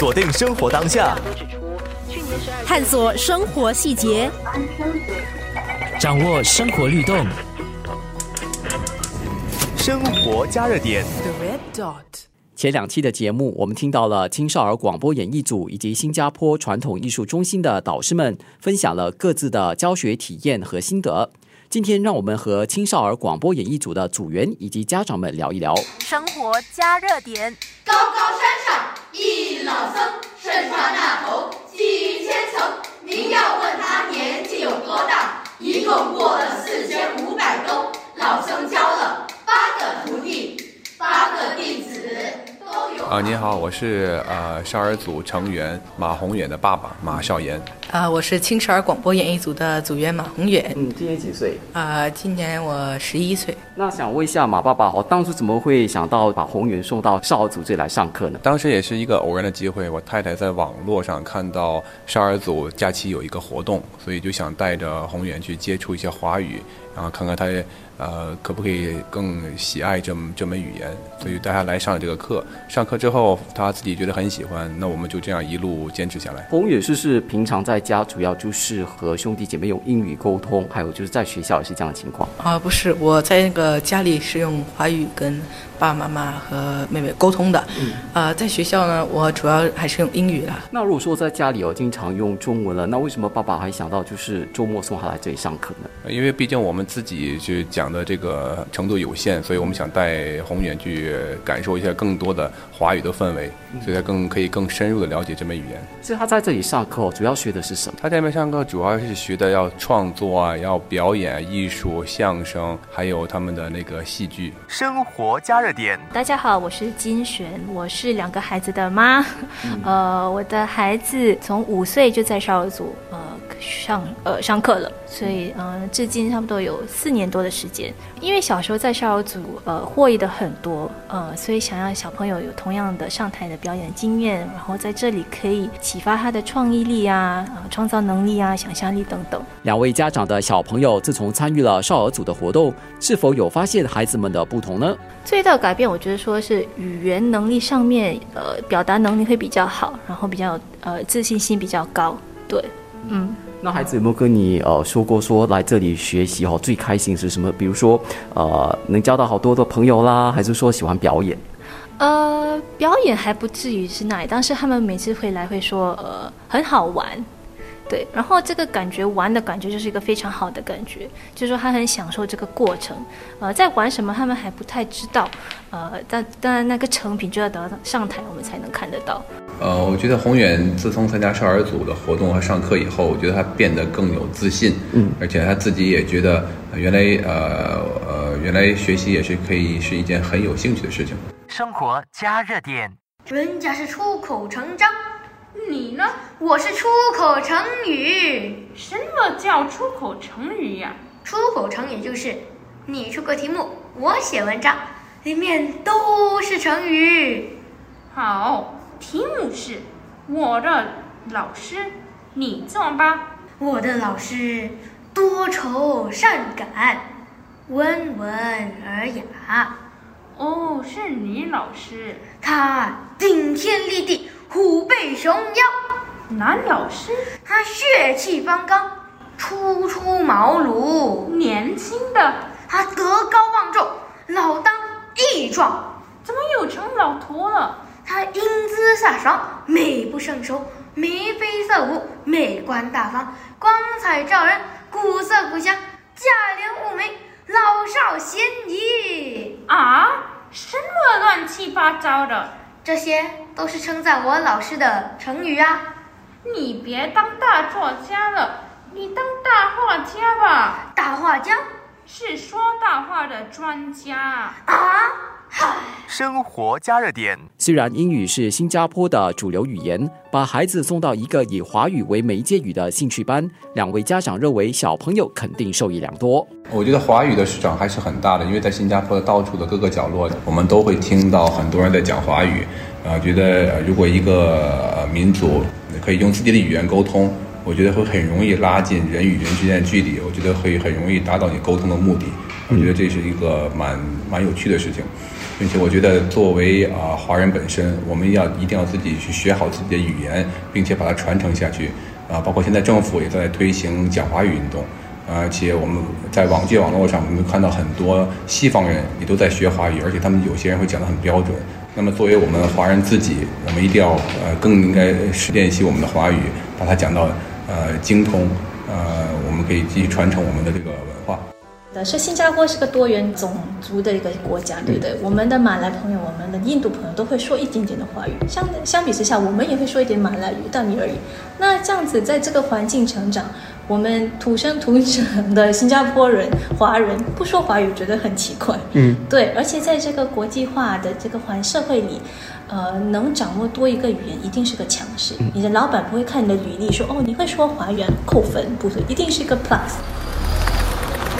[0.00, 1.14] 锁定生活当下，
[2.64, 4.30] 探索生活细节，
[6.00, 7.26] 掌握生活律动，
[9.76, 11.04] 生活加热点。
[12.56, 21.30] 前两期的节目，我们听到了青少儿广播演艺组以及新加坡传统艺术中心的导师们分享了各自的教学体验和心得。
[21.68, 27.54] 今天，让我们和青少儿广播演艺组的组员以及家长们聊一聊生活加热点。
[27.84, 28.79] 高高山上一
[29.64, 30.02] 老僧，
[30.42, 32.72] 身穿那头几千层。
[33.02, 37.92] 您要问他年纪有多大，一共过了四千五百冬。
[38.16, 41.90] 老僧教了八个徒弟，八个弟子。
[43.10, 47.60] 啊，您好，我是呃少儿组成员马宏远的爸爸马少言。
[47.90, 50.72] 啊，我是青少儿广播演艺组的组员马宏远。
[50.76, 51.58] 嗯，今年几岁？
[51.72, 53.52] 啊，今年我十一岁。
[53.74, 58.38] 那想问一下马爸爸，我当初怎么会想到把宏远送到少儿组这里来上课呢？
[58.44, 66.62] 当时也是一个偶然的机会，我太太在网络上看到少儿组假期有一个活动，所以就想带着宏远去接触一些华语，
[66.94, 67.46] 然后看看他。
[68.02, 70.90] 呃，可不可以更喜爱这这门语言？
[71.20, 72.42] 所以带他来上这个课。
[72.66, 76.46] 上课之后，他自己觉得很喜欢，那我们就这样一路坚持下来。
[76.50, 82.56] 宏远是是平常在家主要就是和兄弟姐妹用英语沟通，还有就是在学校也是这样的情况啊？
[82.56, 85.40] 不是，我在那个家里是用华语跟
[85.78, 87.64] 爸爸妈妈和妹妹沟通的。
[87.78, 87.92] 嗯。
[88.12, 90.52] 啊，在学校呢，我主要还是用英语的。
[90.70, 96.10] 那如果说在家里哦，经常用中文了，那为什么爸爸还想到就是周末送他来这里上课呢？
[96.10, 97.90] 因为毕竟我们自己去讲。
[97.90, 101.12] 的这个程度有限，所以我们想带宏远去
[101.44, 103.50] 感受一下更多的华语的氛围，
[103.82, 105.80] 所以他更可以更深入的了解这门语言。
[106.02, 107.98] 所以他在这里上课主要学的是什么？
[108.02, 114.52] 他在这边上课主要是学的要创作啊，要表演艺术、相声，还有他们的那个戏剧。
[114.66, 119.24] 生活加热点，大家好，我是金璇，我是两个孩子的妈。
[119.84, 123.18] 呃，我的孩子从五岁就在少儿组呃
[123.60, 127.92] 上呃上课了，所以嗯，至今差不多有四年多的时间。
[128.20, 139.42] 因为小时候在少儿组，呃，获益的很多，呃，所以想让小朋友有同样的上台的表演经验，然后在这里可以启发他的创意力啊，啊，创造能力啊，想象力等等。
[139.62, 144.96] 两位家长的小朋友自从参与了少儿组的活动，是否有发现孩子们的不同呢？
[145.24, 152.16] 最大的改变，我觉得说是语言能力上面，呃，表达能力会比较好，然后比较呃自信心比较高。
[152.48, 152.62] 对，
[153.08, 153.34] 嗯。
[153.62, 157.52] 那孩子有没有跟你呃说过说来这里学习哦最开心是什么？
[157.52, 158.00] 比如说
[158.34, 161.36] 呃能交到好多的朋友啦，还是说喜欢表演？
[161.98, 167.06] 呃，表演还不至于是那，但是他们每次回来会说呃很好玩。
[167.90, 172.96] 对，然后这个感觉玩的感觉就是一个非常好的感觉，就是说他很享受这个过程，
[173.40, 175.28] 呃，在玩什么他们还不太知道，
[175.70, 179.20] 呃，但当然那个成品就要等到上台我们才能看得到。
[179.60, 191.14] 呃，我觉得宏远自从参加少儿组的活动和上课以后，我觉得他变得更有自信，嗯，而且他自己也觉得原来呃呃原来学习也是可以是一件很有兴趣的事情。
[191.46, 192.90] 生活加热点，
[193.26, 194.88] 人家是出口成章。
[195.68, 196.04] 你呢？
[196.38, 198.66] 我是出口成语。
[198.74, 200.94] 什么叫出口成语呀？
[201.22, 202.34] 出口成语就是
[202.86, 204.74] 你出个题目，我写文章，
[205.24, 207.50] 里面都是成语。
[208.14, 209.80] 好，题目是
[210.28, 210.88] 我的
[211.30, 211.76] 老师，
[212.34, 213.38] 你做吧。
[213.58, 214.70] 我的老师
[215.12, 217.00] 多愁善感，
[217.68, 218.30] 温文
[218.86, 219.76] 尔雅。
[220.36, 222.16] 哦，是你老师。
[222.40, 224.30] 他顶天立地。
[224.52, 227.12] 虎背熊腰，男老师，
[227.44, 228.90] 他血气方刚，
[229.38, 232.34] 初出茅庐；年轻的，
[232.68, 233.86] 他德高望重，
[234.26, 234.74] 老当
[235.14, 236.02] 益壮。
[236.24, 237.78] 怎么又成老头了？
[238.10, 244.60] 他英姿飒爽，美不胜收，眉飞色舞，美观大方，光彩照人，
[244.90, 245.72] 古色古香，
[246.16, 246.26] 价
[246.56, 247.16] 廉物美，
[247.46, 249.64] 老少咸宜。
[249.68, 250.08] 啊，
[250.50, 252.52] 什么乱七八糟的？
[252.82, 255.80] 这些都是称赞我老师的成语啊！
[256.52, 260.92] 你别当大作家了，你当大画家吧。
[260.96, 261.56] 大画家
[262.06, 265.12] 是说大话的专家啊！
[266.06, 267.38] 生活加热点。
[267.56, 276.46] 虽然英语是新加坡的主流语言，把孩子送到一个以华语为媒介语的兴趣班，两位家长认为小朋友肯定受益良多。
[276.70, 282.66] 我觉得华语的市场还是很大的，因为在新加坡的到处的各个角落，我们都会听到很多人在讲华语。
[283.06, 285.62] 啊，觉得如果一个民族
[286.04, 287.32] 可以用自己的语言沟通，
[287.64, 290.20] 我觉得会很容易拉近人与人之间的距离。
[290.20, 292.26] 我觉得会很容易达到你沟通的目的。
[292.68, 293.98] 我觉得这是一个蛮
[294.30, 295.02] 蛮有趣的事情。
[295.60, 301.90] 并且我觉得作为啊华人本身，我们要一定要自己去学好自己的语言，并且把它传承下去。
[302.32, 304.82] 啊，包括现在政府也在推行讲华语运动，
[305.28, 311.54] 而且我们在网界网络上，我们看到很多西方人也都在学华语，而且他们有些人会讲得很标准。
[311.94, 315.12] 那么作为我们华人自己，我们一定要呃更应该
[315.52, 316.38] 练习我们的华语，
[316.78, 317.28] 把它讲到
[317.68, 318.48] 呃精通，
[318.88, 321.38] 呃我们可以继续传承我们的这个文化。
[321.92, 325.16] 的是新加坡是个多元种族的一个国家，对不对？
[325.22, 331.12] 我们的马来朋友、我们的印度朋友都会说一点点的华语，相相比之下，我们也会说一点马来语，但你而已。
[331.58, 333.44] 那这样子在这个环境成长，
[333.88, 336.48] 我们土生土长的新加坡人、
[336.78, 338.78] 华人不说华语，觉得很奇怪。
[338.92, 339.50] 嗯，对。
[339.56, 342.22] 而且在这个国际化的这个环社会里，
[342.68, 345.34] 呃，能掌握多一个语言一定是个强势。
[345.52, 349.98] 你的老板不会看你的履历说哦，你会说华语扣分，不是，一定是一个 plus。